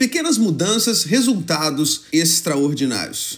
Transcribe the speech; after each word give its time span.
Pequenas 0.00 0.38
mudanças, 0.38 1.04
resultados 1.04 2.04
extraordinários. 2.10 3.36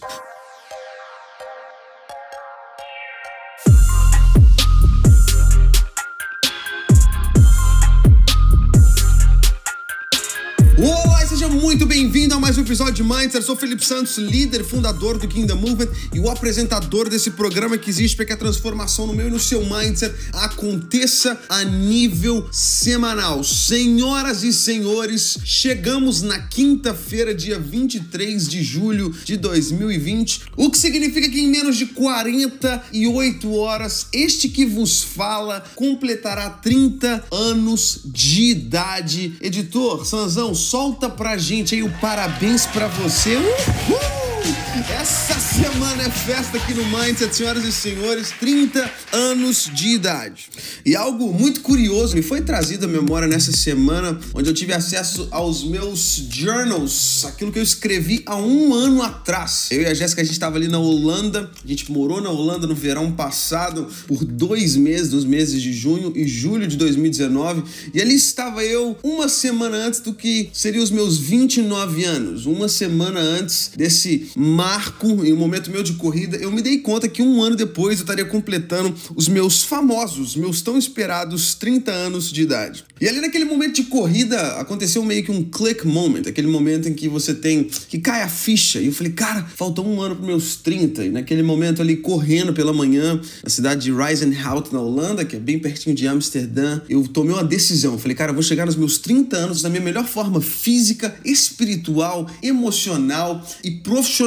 Mais 12.53 12.59
um 12.59 12.67
episódio 12.67 12.93
de 12.93 13.03
Mindset. 13.03 13.37
Eu 13.37 13.43
sou 13.43 13.57
Felipe 13.57 13.83
Santos, 13.83 14.19
líder, 14.19 14.63
fundador 14.63 15.17
do 15.17 15.27
Kingdom 15.27 15.57
Movement 15.57 15.89
e 16.13 16.21
o 16.21 16.29
apresentador 16.29 17.09
desse 17.09 17.31
programa 17.31 17.79
que 17.79 17.89
existe 17.89 18.15
para 18.15 18.27
que 18.27 18.33
a 18.35 18.37
transformação 18.37 19.07
no 19.07 19.15
meu 19.15 19.29
e 19.29 19.31
no 19.31 19.41
seu 19.41 19.65
mindset 19.65 20.15
aconteça 20.35 21.41
a 21.49 21.65
nível 21.65 22.47
semanal. 22.53 23.43
Senhoras 23.43 24.43
e 24.43 24.53
senhores, 24.53 25.39
chegamos 25.43 26.21
na 26.21 26.41
quinta-feira, 26.41 27.35
dia 27.35 27.59
23 27.59 28.47
de 28.47 28.63
julho 28.63 29.15
de 29.25 29.39
2020, 29.39 30.43
o 30.55 30.71
que 30.71 30.77
significa 30.77 31.31
que 31.31 31.41
em 31.41 31.49
menos 31.49 31.79
de 31.79 31.87
48 31.87 33.51
horas, 33.51 34.09
este 34.13 34.51
que 34.51 34.67
vos 34.67 35.03
fala 35.03 35.65
completará 35.75 36.51
30 36.51 37.25
anos 37.33 38.01
de 38.05 38.51
idade. 38.51 39.39
Editor, 39.41 40.05
Sanzão, 40.05 40.55
solta 40.55 41.09
pra 41.09 41.39
gente 41.39 41.75
aí 41.75 41.83
o 41.83 41.91
parabéns 41.99 42.42
para 42.73 42.89
você. 42.89 43.37
Uhul! 43.37 44.22
Essa 45.01 45.39
semana 45.39 46.03
é 46.03 46.11
festa 46.11 46.57
aqui 46.57 46.75
no 46.75 46.85
Mindset, 46.87 47.35
senhoras 47.37 47.65
e 47.65 47.71
senhores, 47.71 48.31
30 48.41 48.91
anos 49.13 49.71
de 49.73 49.89
idade. 49.89 50.49
E 50.85 50.97
algo 50.97 51.33
muito 51.33 51.61
curioso 51.61 52.17
me 52.17 52.23
foi 52.23 52.41
trazido 52.41 52.87
à 52.87 52.89
memória 52.89 53.29
nessa 53.29 53.53
semana, 53.53 54.19
onde 54.35 54.49
eu 54.49 54.55
tive 54.55 54.73
acesso 54.73 55.29
aos 55.31 55.63
meus 55.63 56.27
journals, 56.31 57.25
aquilo 57.25 57.53
que 57.53 57.59
eu 57.59 57.63
escrevi 57.63 58.23
há 58.27 58.37
um 58.37 58.75
ano 58.75 59.03
atrás. 59.03 59.69
Eu 59.71 59.83
e 59.83 59.87
a 59.87 59.95
Jéssica, 59.95 60.23
a 60.23 60.25
gente 60.25 60.33
estava 60.33 60.57
ali 60.57 60.67
na 60.67 60.79
Holanda, 60.79 61.51
a 61.65 61.69
gente 61.69 61.91
morou 61.93 62.21
na 62.21 62.31
Holanda 62.31 62.67
no 62.67 62.75
verão 62.75 63.13
passado 63.13 63.89
por 64.09 64.25
dois 64.25 64.75
meses, 64.75 65.13
nos 65.13 65.25
meses 65.25 65.63
de 65.63 65.73
junho 65.73 66.13
e 66.17 66.27
julho 66.27 66.67
de 66.67 66.77
2019, 66.77 67.63
e 67.95 68.01
ali 68.01 68.15
estava 68.15 68.65
eu 68.65 68.97
uma 69.03 69.29
semana 69.29 69.77
antes 69.77 70.01
do 70.01 70.13
que 70.13 70.51
seriam 70.53 70.83
os 70.83 70.91
meus 70.91 71.19
29 71.19 72.05
anos, 72.05 72.47
uma 72.47 72.69
semana 72.69 73.21
antes 73.21 73.71
desse 73.77 74.32
marco 74.37 75.25
em 75.25 75.33
um 75.33 75.37
momento 75.37 75.71
meu 75.71 75.83
de 75.83 75.95
corrida, 75.95 76.37
eu 76.37 76.51
me 76.51 76.63
dei 76.63 76.79
conta 76.79 77.09
que 77.09 77.23
um 77.23 77.43
ano 77.43 77.57
depois 77.57 77.99
eu 77.99 78.05
estaria 78.05 78.25
completando 78.25 78.95
os 79.15 79.29
meus 79.29 79.63
famosos, 79.63 80.37
meus 80.37 80.63
tão 80.63 80.79
esperados 80.79 81.55
30 81.55 81.91
anos 81.91 82.31
de 82.31 82.43
idade. 82.43 82.85
E 83.01 83.09
ali 83.09 83.21
naquele 83.21 83.45
momento 83.45 83.75
de 83.75 83.85
corrida 83.85 84.61
aconteceu 84.61 85.05
meio 85.05 85.25
que 85.25 85.31
um 85.31 85.43
click 85.43 85.87
moment, 85.87 86.23
aquele 86.29 86.47
momento 86.47 86.89
em 86.89 86.95
que 86.95 87.09
você 87.09 87.35
tem 87.35 87.65
que 87.65 87.99
cai 87.99 88.23
a 88.23 88.29
ficha. 88.29 88.81
E 88.81 88.87
eu 88.87 88.93
falei, 88.93 89.13
cara, 89.13 89.45
faltou 89.45 89.87
um 89.87 90.01
ano 90.01 90.15
para 90.15 90.25
meus 90.25 90.57
30. 90.57 91.07
E 91.07 91.11
naquele 91.11 91.43
momento 91.43 91.83
ali 91.83 91.97
correndo 91.97 92.53
pela 92.53 92.73
manhã 92.73 93.21
na 93.43 93.51
cidade 93.51 93.83
de 93.83 93.93
Reisenhout, 93.93 94.73
na 94.73 94.81
Holanda, 94.81 95.25
que 95.25 95.37
é 95.37 95.39
bem 95.41 95.59
pertinho 95.59 95.97
de 95.97 96.07
Amsterdã, 96.07 96.81
eu 96.89 97.03
tomei 97.09 97.35
uma 97.35 97.45
decisão. 97.45 97.95
Eu 97.95 97.99
falei, 97.99 98.17
cara, 98.17 98.31
eu 98.31 98.35
vou 98.35 98.43
chegar 98.43 98.67
nos 98.67 98.77
meus 98.77 98.99
30 98.99 99.37
anos 99.37 99.63
na 99.63 99.69
minha 99.69 99.83
melhor 99.83 100.07
forma 100.07 100.41
física, 100.41 101.15
espiritual, 101.25 102.31
emocional 102.43 103.45
e 103.65 103.71
profissional. 103.71 104.22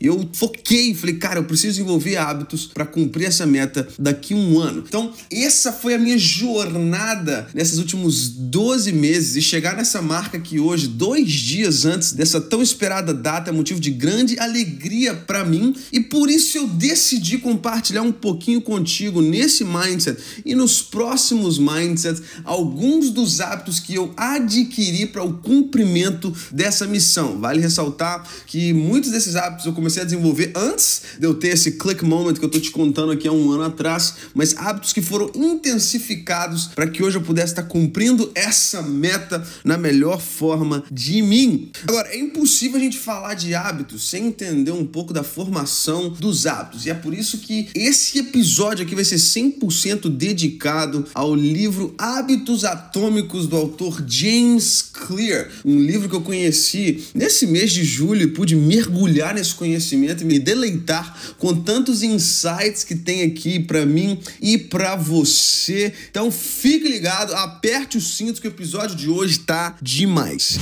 Eu 0.00 0.28
foquei, 0.32 0.94
falei, 0.94 1.16
cara, 1.16 1.38
eu 1.38 1.44
preciso 1.44 1.74
desenvolver 1.74 2.16
hábitos 2.16 2.66
para 2.66 2.84
cumprir 2.84 3.26
essa 3.26 3.46
meta 3.46 3.86
daqui 3.98 4.34
a 4.34 4.36
um 4.36 4.58
ano. 4.58 4.84
Então, 4.86 5.12
essa 5.30 5.72
foi 5.72 5.94
a 5.94 5.98
minha 5.98 6.18
jornada 6.18 7.48
nesses 7.54 7.78
últimos 7.78 8.28
12 8.28 8.92
meses 8.92 9.36
e 9.36 9.42
chegar 9.42 9.76
nessa 9.76 10.02
marca 10.02 10.38
que 10.38 10.58
hoje, 10.60 10.86
dois 10.86 11.30
dias 11.30 11.84
antes 11.84 12.12
dessa 12.12 12.40
tão 12.40 12.62
esperada 12.62 13.14
data, 13.14 13.50
é 13.50 13.52
motivo 13.52 13.80
de 13.80 13.90
grande 13.90 14.38
alegria 14.38 15.14
para 15.14 15.44
mim 15.44 15.74
e 15.92 16.00
por 16.00 16.30
isso 16.30 16.58
eu 16.58 16.66
decidi 16.66 17.38
compartilhar 17.38 18.02
um 18.02 18.12
pouquinho 18.12 18.60
contigo 18.60 19.20
nesse 19.20 19.64
mindset 19.64 20.20
e 20.44 20.54
nos 20.54 20.82
próximos 20.82 21.58
mindsets 21.58 22.22
alguns 22.44 23.10
dos 23.10 23.40
hábitos 23.40 23.80
que 23.80 23.94
eu 23.94 24.12
adquiri 24.16 25.06
para 25.06 25.22
o 25.22 25.34
cumprimento 25.34 26.34
dessa 26.52 26.86
missão. 26.86 27.40
Vale 27.40 27.60
ressaltar 27.60 28.28
que 28.46 28.72
muitos 28.72 29.10
desses 29.10 29.23
hábitos 29.34 29.66
eu 29.66 29.72
comecei 29.72 30.02
a 30.02 30.04
desenvolver 30.04 30.52
antes 30.54 31.02
de 31.18 31.26
eu 31.26 31.34
ter 31.34 31.48
esse 31.48 31.72
click 31.72 32.04
moment 32.04 32.34
que 32.34 32.44
eu 32.44 32.50
tô 32.50 32.60
te 32.60 32.70
contando 32.70 33.12
aqui 33.12 33.26
há 33.26 33.32
um 33.32 33.50
ano 33.50 33.64
atrás, 33.64 34.14
mas 34.34 34.56
hábitos 34.56 34.92
que 34.92 35.00
foram 35.00 35.30
intensificados 35.34 36.68
para 36.74 36.86
que 36.86 37.02
hoje 37.02 37.16
eu 37.16 37.22
pudesse 37.22 37.52
estar 37.52 37.64
cumprindo 37.64 38.30
essa 38.34 38.82
meta 38.82 39.42
na 39.64 39.78
melhor 39.78 40.20
forma 40.20 40.84
de 40.90 41.22
mim. 41.22 41.70
Agora, 41.86 42.08
é 42.08 42.18
impossível 42.18 42.78
a 42.78 42.82
gente 42.82 42.98
falar 42.98 43.34
de 43.34 43.54
hábitos 43.54 44.08
sem 44.10 44.26
entender 44.26 44.72
um 44.72 44.86
pouco 44.86 45.12
da 45.12 45.22
formação 45.22 46.10
dos 46.10 46.46
hábitos, 46.46 46.86
e 46.86 46.90
é 46.90 46.94
por 46.94 47.14
isso 47.14 47.38
que 47.38 47.68
esse 47.74 48.18
episódio 48.18 48.84
aqui 48.84 48.94
vai 48.94 49.04
ser 49.04 49.16
100% 49.16 50.08
dedicado 50.08 51.06
ao 51.14 51.34
livro 51.34 51.94
Hábitos 51.96 52.64
Atômicos 52.64 53.46
do 53.46 53.56
autor 53.56 54.04
James 54.06 54.82
Clear, 54.82 55.48
um 55.64 55.80
livro 55.80 56.08
que 56.08 56.14
eu 56.14 56.20
conheci 56.20 57.04
nesse 57.14 57.46
mês 57.46 57.72
de 57.72 57.84
julho 57.84 58.22
e 58.22 58.26
pude 58.28 58.56
mergulhar 58.56 59.13
nesse 59.34 59.54
conhecimento 59.54 59.74
conhecimento 59.84 60.22
e 60.22 60.26
me 60.26 60.38
deleitar 60.38 61.34
com 61.38 61.54
tantos 61.54 62.02
insights 62.02 62.84
que 62.84 62.94
tem 62.94 63.22
aqui 63.22 63.58
para 63.58 63.84
mim 63.84 64.20
e 64.40 64.58
para 64.58 64.96
você. 64.96 65.92
Então 66.10 66.30
fique 66.30 66.88
ligado, 66.88 67.34
aperte 67.34 67.98
o 67.98 68.00
cinto 68.00 68.40
que 68.40 68.48
o 68.48 68.50
episódio 68.50 68.96
de 68.96 69.08
hoje 69.08 69.40
tá 69.40 69.76
demais. 69.80 70.58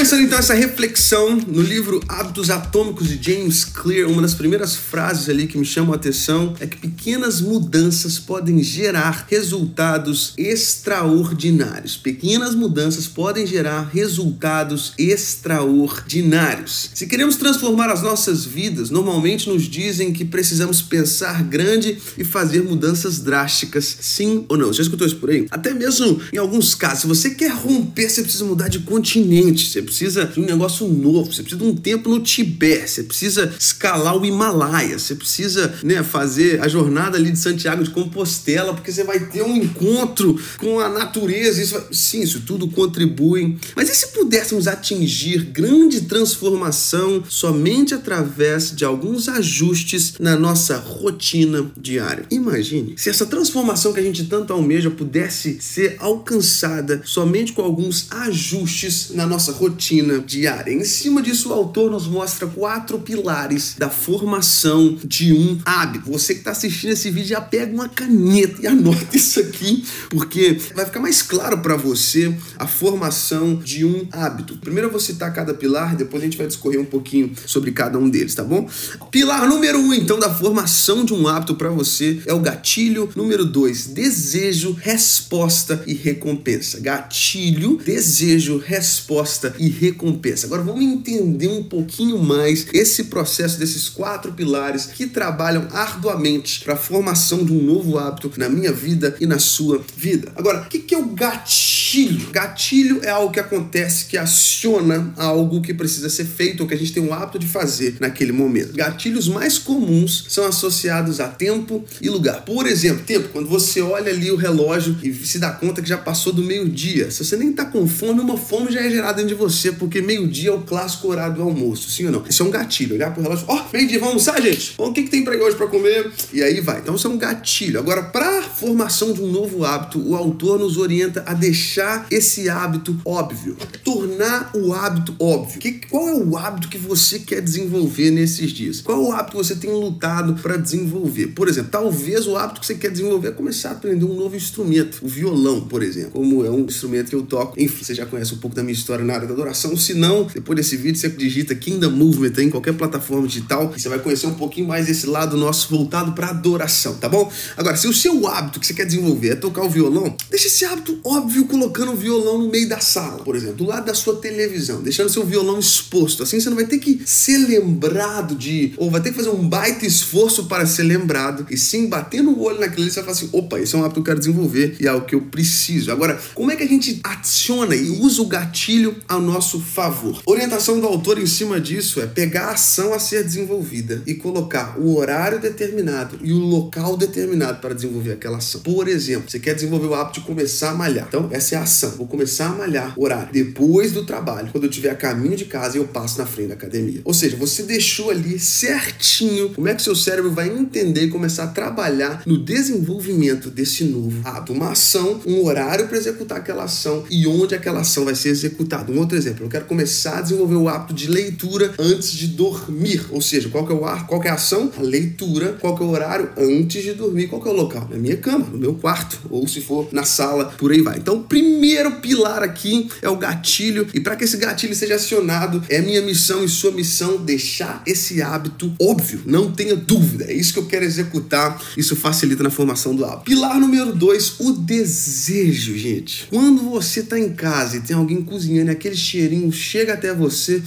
Começando 0.00 0.22
então 0.22 0.38
essa 0.38 0.54
reflexão 0.54 1.36
no 1.36 1.60
livro 1.60 2.00
Hábitos 2.08 2.48
Atômicos 2.48 3.06
de 3.06 3.22
James 3.22 3.66
Clear, 3.66 4.08
uma 4.08 4.22
das 4.22 4.32
primeiras 4.32 4.74
frases 4.74 5.28
ali 5.28 5.46
que 5.46 5.58
me 5.58 5.64
chamam 5.66 5.92
a 5.92 5.96
atenção 5.96 6.54
é 6.58 6.66
que 6.66 6.78
pequenas 6.78 7.42
mudanças 7.42 8.18
podem 8.18 8.62
gerar 8.62 9.26
resultados 9.28 10.32
extraordinários. 10.38 11.98
Pequenas 11.98 12.54
mudanças 12.54 13.06
podem 13.06 13.46
gerar 13.46 13.90
resultados 13.92 14.94
extraordinários. 14.96 16.88
Se 16.94 17.06
queremos 17.06 17.36
transformar 17.36 17.90
as 17.90 18.00
nossas 18.00 18.46
vidas, 18.46 18.88
normalmente 18.88 19.50
nos 19.50 19.64
dizem 19.64 20.14
que 20.14 20.24
precisamos 20.24 20.80
pensar 20.80 21.42
grande 21.42 21.98
e 22.16 22.24
fazer 22.24 22.62
mudanças 22.62 23.18
drásticas, 23.18 23.98
sim 24.00 24.46
ou 24.48 24.56
não. 24.56 24.72
Já 24.72 24.80
escutou 24.80 25.06
isso 25.06 25.16
por 25.16 25.28
aí? 25.28 25.46
Até 25.50 25.74
mesmo 25.74 26.22
em 26.32 26.38
alguns 26.38 26.74
casos, 26.74 27.02
se 27.02 27.06
você 27.06 27.30
quer 27.34 27.50
romper, 27.50 28.08
você 28.08 28.22
precisa 28.22 28.46
mudar 28.46 28.68
de 28.68 28.78
continente, 28.78 29.68
você 29.68 29.89
precisa 29.90 30.24
de 30.24 30.38
um 30.38 30.44
negócio 30.44 30.86
novo, 30.86 31.32
você 31.32 31.42
precisa 31.42 31.62
de 31.62 31.68
um 31.68 31.74
tempo 31.74 32.08
no 32.08 32.20
Tibete, 32.20 32.88
você 32.88 33.02
precisa 33.02 33.52
escalar 33.58 34.16
o 34.16 34.24
Himalaia, 34.24 34.96
você 34.96 35.16
precisa 35.16 35.74
né, 35.82 36.00
fazer 36.04 36.62
a 36.62 36.68
jornada 36.68 37.18
ali 37.18 37.32
de 37.32 37.38
Santiago 37.38 37.82
de 37.82 37.90
Compostela, 37.90 38.72
porque 38.72 38.92
você 38.92 39.02
vai 39.02 39.18
ter 39.18 39.42
um 39.42 39.56
encontro 39.56 40.40
com 40.58 40.78
a 40.78 40.88
natureza. 40.88 41.60
Isso 41.60 41.74
vai... 41.74 41.82
Sim, 41.90 42.22
isso 42.22 42.40
tudo 42.46 42.68
contribui. 42.68 43.58
Mas 43.74 43.90
e 43.90 43.94
se 43.94 44.08
pudéssemos 44.08 44.68
atingir 44.68 45.46
grande 45.46 46.02
transformação 46.02 47.24
somente 47.28 47.92
através 47.92 48.70
de 48.70 48.84
alguns 48.84 49.28
ajustes 49.28 50.14
na 50.20 50.36
nossa 50.36 50.76
rotina 50.76 51.70
diária? 51.76 52.24
Imagine 52.30 52.94
se 52.96 53.10
essa 53.10 53.26
transformação 53.26 53.92
que 53.92 53.98
a 53.98 54.02
gente 54.02 54.24
tanto 54.26 54.52
almeja 54.52 54.90
pudesse 54.90 55.60
ser 55.60 55.96
alcançada 55.98 57.02
somente 57.04 57.52
com 57.52 57.62
alguns 57.62 58.06
ajustes 58.12 59.10
na 59.10 59.26
nossa 59.26 59.50
rotina 59.50 59.79
rotina 59.80 60.18
diária. 60.18 60.70
Em 60.70 60.84
cima 60.84 61.22
disso, 61.22 61.48
o 61.48 61.54
autor 61.54 61.90
nos 61.90 62.06
mostra 62.06 62.46
quatro 62.46 62.98
pilares 62.98 63.76
da 63.78 63.88
formação 63.88 64.98
de 65.02 65.32
um 65.32 65.58
hábito. 65.64 66.12
Você 66.12 66.34
que 66.34 66.40
está 66.40 66.50
assistindo 66.50 66.90
esse 66.90 67.10
vídeo 67.10 67.28
já 67.28 67.40
pega 67.40 67.72
uma 67.72 67.88
caneta 67.88 68.60
e 68.60 68.66
anota 68.66 69.16
isso 69.16 69.40
aqui, 69.40 69.82
porque 70.10 70.60
vai 70.74 70.84
ficar 70.84 71.00
mais 71.00 71.22
claro 71.22 71.58
para 71.58 71.76
você 71.76 72.34
a 72.58 72.66
formação 72.66 73.56
de 73.56 73.86
um 73.86 74.06
hábito. 74.12 74.58
Primeiro 74.58 74.88
eu 74.88 74.92
vou 74.92 75.00
citar 75.00 75.32
cada 75.32 75.54
pilar, 75.54 75.96
depois 75.96 76.22
a 76.22 76.26
gente 76.26 76.36
vai 76.36 76.46
discorrer 76.46 76.78
um 76.78 76.84
pouquinho 76.84 77.32
sobre 77.46 77.72
cada 77.72 77.98
um 77.98 78.10
deles, 78.10 78.34
tá 78.34 78.44
bom? 78.44 78.68
Pilar 79.10 79.48
número 79.48 79.78
um, 79.78 79.94
então, 79.94 80.18
da 80.18 80.32
formação 80.32 81.06
de 81.06 81.14
um 81.14 81.26
hábito 81.26 81.54
para 81.54 81.70
você 81.70 82.20
é 82.26 82.34
o 82.34 82.40
gatilho. 82.40 83.08
Número 83.16 83.46
dois, 83.46 83.86
desejo, 83.86 84.76
resposta 84.78 85.82
e 85.86 85.94
recompensa. 85.94 86.78
Gatilho, 86.80 87.78
desejo, 87.78 88.58
resposta 88.58 89.54
e 89.58 89.69
recompensa. 89.70 90.46
Agora 90.46 90.62
vamos 90.62 90.82
entender 90.82 91.48
um 91.48 91.62
pouquinho 91.62 92.18
mais 92.18 92.66
esse 92.72 93.04
processo 93.04 93.58
desses 93.58 93.88
quatro 93.88 94.32
pilares 94.32 94.86
que 94.86 95.06
trabalham 95.06 95.68
arduamente 95.72 96.62
para 96.64 96.74
a 96.74 96.76
formação 96.76 97.44
de 97.44 97.52
um 97.52 97.62
novo 97.62 97.98
hábito 97.98 98.32
na 98.36 98.48
minha 98.48 98.72
vida 98.72 99.16
e 99.20 99.26
na 99.26 99.38
sua 99.38 99.82
vida. 99.96 100.32
Agora, 100.36 100.62
o 100.62 100.68
que, 100.68 100.78
que 100.78 100.94
é 100.94 100.98
o 100.98 101.06
gatilho? 101.06 101.69
Gatilho. 101.90 102.30
Gatilho 102.30 103.00
é 103.02 103.10
algo 103.10 103.32
que 103.32 103.40
acontece 103.40 104.04
que 104.04 104.16
aciona 104.16 105.12
algo 105.16 105.60
que 105.60 105.74
precisa 105.74 106.08
ser 106.08 106.24
feito 106.24 106.60
ou 106.60 106.68
que 106.68 106.74
a 106.74 106.76
gente 106.76 106.92
tem 106.92 107.04
o 107.04 107.12
hábito 107.12 107.38
de 107.38 107.46
fazer 107.46 107.96
naquele 107.98 108.30
momento. 108.30 108.74
Gatilhos 108.74 109.28
mais 109.28 109.58
comuns 109.58 110.26
são 110.28 110.44
associados 110.44 111.18
a 111.18 111.26
tempo 111.26 111.84
e 112.00 112.08
lugar. 112.08 112.42
Por 112.42 112.66
exemplo, 112.66 113.04
tempo, 113.04 113.28
quando 113.32 113.48
você 113.48 113.82
olha 113.82 114.12
ali 114.12 114.30
o 114.30 114.36
relógio 114.36 114.96
e 115.02 115.12
se 115.12 115.38
dá 115.38 115.50
conta 115.50 115.82
que 115.82 115.88
já 115.88 115.98
passou 115.98 116.32
do 116.32 116.42
meio-dia. 116.42 117.10
Se 117.10 117.24
você 117.24 117.36
nem 117.36 117.52
tá 117.52 117.64
com 117.64 117.86
fome, 117.88 118.20
uma 118.20 118.36
fome 118.36 118.70
já 118.70 118.80
é 118.80 118.90
gerada 118.90 119.14
dentro 119.14 119.30
de 119.30 119.34
você, 119.34 119.72
porque 119.72 120.00
meio-dia 120.00 120.50
é 120.50 120.52
o 120.52 120.60
clássico 120.60 121.08
horário 121.08 121.36
do 121.36 121.42
almoço, 121.42 121.90
sim 121.90 122.06
ou 122.06 122.12
não? 122.12 122.24
Isso 122.28 122.42
é 122.42 122.46
um 122.46 122.50
gatilho, 122.50 122.94
olhar 122.94 123.12
pro 123.12 123.22
relógio, 123.22 123.44
ó, 123.48 123.56
oh, 123.56 123.72
meio-dia, 123.72 123.98
vamos 123.98 124.28
almoçar, 124.28 124.40
gente? 124.40 124.74
Bom, 124.76 124.90
o 124.90 124.92
que, 124.92 125.02
que 125.02 125.10
tem 125.10 125.24
pra 125.24 125.36
hoje 125.36 125.56
para 125.56 125.66
comer? 125.66 126.10
E 126.32 126.42
aí 126.42 126.60
vai. 126.60 126.78
Então 126.78 126.94
isso 126.94 127.06
é 127.06 127.10
um 127.10 127.18
gatilho. 127.18 127.78
Agora, 127.78 128.02
para 128.02 128.42
formação 128.42 129.12
de 129.12 129.22
um 129.22 129.30
novo 129.30 129.64
hábito, 129.64 130.00
o 130.00 130.14
autor 130.14 130.58
nos 130.58 130.76
orienta 130.76 131.22
a 131.26 131.34
deixar 131.34 131.79
esse 132.10 132.48
hábito 132.48 132.98
óbvio, 133.04 133.56
tornar 133.84 134.50
o 134.54 134.72
hábito 134.72 135.14
óbvio. 135.18 135.60
Que, 135.60 135.72
qual 135.88 136.08
é 136.08 136.14
o 136.14 136.36
hábito 136.36 136.68
que 136.68 136.78
você 136.78 137.18
quer 137.18 137.40
desenvolver 137.40 138.10
nesses 138.10 138.50
dias? 138.50 138.80
Qual 138.80 138.98
é 138.98 139.08
o 139.08 139.12
hábito 139.12 139.32
que 139.32 139.44
você 139.44 139.54
tem 139.54 139.70
lutado 139.70 140.34
para 140.40 140.56
desenvolver? 140.56 141.28
Por 141.28 141.48
exemplo, 141.48 141.70
talvez 141.70 142.26
o 142.26 142.36
hábito 142.36 142.60
que 142.60 142.66
você 142.66 142.74
quer 142.74 142.90
desenvolver 142.90 143.28
é 143.28 143.32
começar 143.32 143.70
a 143.70 143.72
aprender 143.72 144.04
um 144.04 144.14
novo 144.14 144.36
instrumento, 144.36 145.00
o 145.02 145.08
violão, 145.08 145.62
por 145.62 145.82
exemplo, 145.82 146.12
como 146.12 146.44
é 146.44 146.50
um 146.50 146.60
instrumento 146.60 147.10
que 147.10 147.16
eu 147.16 147.22
toco. 147.22 147.60
Enfim, 147.60 147.84
você 147.84 147.94
já 147.94 148.06
conhece 148.06 148.34
um 148.34 148.38
pouco 148.38 148.56
da 148.56 148.62
minha 148.62 148.74
história 148.74 149.04
na 149.04 149.14
área 149.14 149.26
da 149.26 149.34
adoração. 149.34 149.76
Se 149.76 149.94
não, 149.94 150.24
depois 150.24 150.56
desse 150.56 150.76
vídeo 150.76 150.98
você 150.98 151.08
digita 151.08 151.54
Kingdom 151.54 151.90
Movement 151.90 152.32
em 152.38 152.50
qualquer 152.50 152.74
plataforma 152.74 153.26
digital 153.26 153.72
e 153.76 153.80
você 153.80 153.88
vai 153.88 153.98
conhecer 153.98 154.26
um 154.26 154.34
pouquinho 154.34 154.68
mais 154.68 154.86
desse 154.86 155.06
lado 155.06 155.36
nosso 155.36 155.68
voltado 155.68 156.12
para 156.12 156.28
adoração, 156.28 156.94
tá 156.94 157.08
bom? 157.08 157.30
Agora, 157.56 157.76
se 157.76 157.88
o 157.88 157.92
seu 157.92 158.26
hábito 158.26 158.60
que 158.60 158.66
você 158.66 158.74
quer 158.74 158.84
desenvolver 158.84 159.30
é 159.30 159.34
tocar 159.36 159.62
o 159.62 159.70
violão, 159.70 160.14
deixa 160.30 160.46
esse 160.46 160.64
hábito 160.64 160.98
óbvio 161.04 161.46
colocando 161.70 161.92
o 161.92 161.96
violão 161.96 162.38
no 162.38 162.48
meio 162.48 162.68
da 162.68 162.80
sala, 162.80 163.22
por 163.22 163.36
exemplo, 163.36 163.56
do 163.56 163.66
lado 163.66 163.86
da 163.86 163.94
sua 163.94 164.16
televisão, 164.16 164.82
deixando 164.82 165.08
seu 165.08 165.24
violão 165.24 165.58
exposto. 165.58 166.22
Assim 166.22 166.40
você 166.40 166.50
não 166.50 166.56
vai 166.56 166.66
ter 166.66 166.78
que 166.78 167.00
ser 167.06 167.38
lembrado 167.38 168.34
de, 168.34 168.72
ou 168.76 168.90
vai 168.90 169.00
ter 169.00 169.10
que 169.10 169.16
fazer 169.16 169.30
um 169.30 169.48
baita 169.48 169.86
esforço 169.86 170.46
para 170.46 170.66
ser 170.66 170.82
lembrado, 170.82 171.46
e 171.48 171.56
sim 171.56 171.88
batendo 171.88 172.30
o 172.30 172.42
olho 172.42 172.60
naquilo, 172.60 172.88
você 172.88 172.96
vai 173.00 173.04
falar 173.04 173.16
assim: 173.16 173.28
opa, 173.32 173.58
esse 173.60 173.74
é 173.74 173.78
um 173.78 173.84
hábito 173.84 173.94
que 173.94 174.00
eu 174.00 174.04
quero 174.04 174.18
desenvolver 174.18 174.76
e 174.80 174.86
é 174.86 174.90
algo 174.90 175.06
que 175.06 175.14
eu 175.14 175.22
preciso. 175.22 175.92
Agora, 175.92 176.20
como 176.34 176.50
é 176.50 176.56
que 176.56 176.62
a 176.62 176.68
gente 176.68 177.00
adiciona 177.04 177.74
e 177.74 177.88
usa 177.90 178.20
o 178.22 178.26
gatilho 178.26 178.96
ao 179.08 179.20
nosso 179.20 179.60
favor? 179.60 180.20
Orientação 180.26 180.80
do 180.80 180.86
autor 180.86 181.18
em 181.18 181.26
cima 181.26 181.60
disso 181.60 182.00
é 182.00 182.06
pegar 182.06 182.46
a 182.46 182.52
ação 182.52 182.92
a 182.92 182.98
ser 182.98 183.22
desenvolvida 183.22 184.02
e 184.06 184.14
colocar 184.14 184.78
o 184.78 184.96
horário 184.96 185.38
determinado 185.38 186.18
e 186.22 186.32
o 186.32 186.38
local 186.38 186.96
determinado 186.96 187.60
para 187.60 187.74
desenvolver 187.74 188.12
aquela 188.12 188.38
ação. 188.38 188.60
Por 188.60 188.88
exemplo, 188.88 189.30
você 189.30 189.38
quer 189.38 189.54
desenvolver 189.54 189.86
o 189.86 189.94
hábito 189.94 190.20
de 190.20 190.26
começar 190.26 190.70
a 190.70 190.74
malhar. 190.74 191.06
Então, 191.08 191.28
essa 191.30 191.54
é 191.54 191.58
ação. 191.62 191.90
Vou 191.92 192.06
começar 192.06 192.46
a 192.46 192.54
malhar 192.54 192.94
horário 192.98 193.32
depois 193.32 193.92
do 193.92 194.04
trabalho, 194.04 194.50
quando 194.52 194.64
eu 194.64 194.70
estiver 194.70 194.90
a 194.90 194.94
caminho 194.94 195.36
de 195.36 195.44
casa 195.44 195.76
e 195.76 195.80
eu 195.80 195.86
passo 195.86 196.18
na 196.18 196.26
frente 196.26 196.48
da 196.48 196.54
academia. 196.54 197.00
Ou 197.04 197.14
seja, 197.14 197.36
você 197.36 197.62
deixou 197.62 198.10
ali 198.10 198.38
certinho 198.38 199.50
como 199.50 199.68
é 199.68 199.74
que 199.74 199.82
seu 199.82 199.94
cérebro 199.94 200.30
vai 200.30 200.48
entender 200.48 201.04
e 201.04 201.08
começar 201.08 201.44
a 201.44 201.48
trabalhar 201.48 202.22
no 202.26 202.38
desenvolvimento 202.38 203.50
desse 203.50 203.84
novo 203.84 204.20
hábito. 204.24 204.52
Uma 204.52 204.72
ação, 204.72 205.20
um 205.26 205.44
horário 205.44 205.88
para 205.88 205.96
executar 205.96 206.38
aquela 206.38 206.64
ação 206.64 207.04
e 207.10 207.26
onde 207.26 207.54
aquela 207.54 207.80
ação 207.80 208.04
vai 208.04 208.14
ser 208.14 208.30
executada. 208.30 208.92
Um 208.92 208.98
outro 208.98 209.16
exemplo, 209.16 209.44
eu 209.44 209.48
quero 209.48 209.64
começar 209.66 210.18
a 210.18 210.20
desenvolver 210.22 210.56
o 210.56 210.68
hábito 210.68 210.94
de 210.94 211.08
leitura 211.08 211.74
antes 211.78 212.12
de 212.12 212.26
dormir. 212.28 213.06
Ou 213.10 213.20
seja, 213.20 213.48
qual 213.48 213.66
que 213.66 213.72
é 213.72 213.76
o 213.76 213.84
ar, 213.84 214.06
qual 214.06 214.20
que 214.20 214.28
é 214.28 214.30
a 214.30 214.34
ação? 214.34 214.70
A 214.76 214.82
leitura. 214.82 215.56
Qual 215.60 215.76
que 215.76 215.82
é 215.82 215.86
o 215.86 215.90
horário? 215.90 216.30
Antes 216.36 216.82
de 216.82 216.92
dormir. 216.92 217.28
Qual 217.28 217.40
que 217.40 217.48
é 217.48 217.52
o 217.52 217.54
local? 217.54 217.88
Na 217.90 217.96
minha 217.96 218.16
cama, 218.16 218.46
no 218.50 218.58
meu 218.58 218.74
quarto, 218.74 219.18
ou 219.30 219.46
se 219.46 219.60
for 219.60 219.88
na 219.92 220.04
sala, 220.04 220.46
por 220.58 220.72
aí 220.72 220.80
vai. 220.80 220.98
Então, 220.98 221.16
o 221.16 221.22
primeiro 221.50 221.96
pilar 221.96 222.42
aqui 222.42 222.88
é 223.02 223.08
o 223.08 223.16
gatilho. 223.16 223.88
E 223.92 224.00
para 224.00 224.14
que 224.14 224.24
esse 224.24 224.36
gatilho 224.36 224.74
seja 224.74 224.94
acionado, 224.94 225.62
é 225.68 225.80
minha 225.80 226.00
missão 226.00 226.44
e 226.44 226.48
sua 226.48 226.70
missão 226.70 227.16
deixar 227.16 227.82
esse 227.86 228.22
hábito 228.22 228.72
óbvio. 228.80 229.22
Não 229.26 229.50
tenha 229.50 229.74
dúvida. 229.74 230.26
É 230.28 230.32
isso 230.32 230.52
que 230.52 230.58
eu 230.60 230.66
quero 230.66 230.84
executar. 230.84 231.60
Isso 231.76 231.96
facilita 231.96 232.42
na 232.42 232.50
formação 232.50 232.94
do 232.94 233.04
hábito. 233.04 233.24
Pilar 233.24 233.58
número 233.58 233.92
dois, 233.92 234.34
o 234.38 234.52
desejo, 234.52 235.76
gente. 235.76 236.28
Quando 236.30 236.70
você 236.70 237.00
está 237.00 237.18
em 237.18 237.32
casa 237.32 237.78
e 237.78 237.80
tem 237.80 237.96
alguém 237.96 238.22
cozinhando 238.22 238.70
aquele 238.70 238.96
cheirinho 238.96 239.50
chega 239.52 239.94
até 239.94 240.14
você 240.14 240.62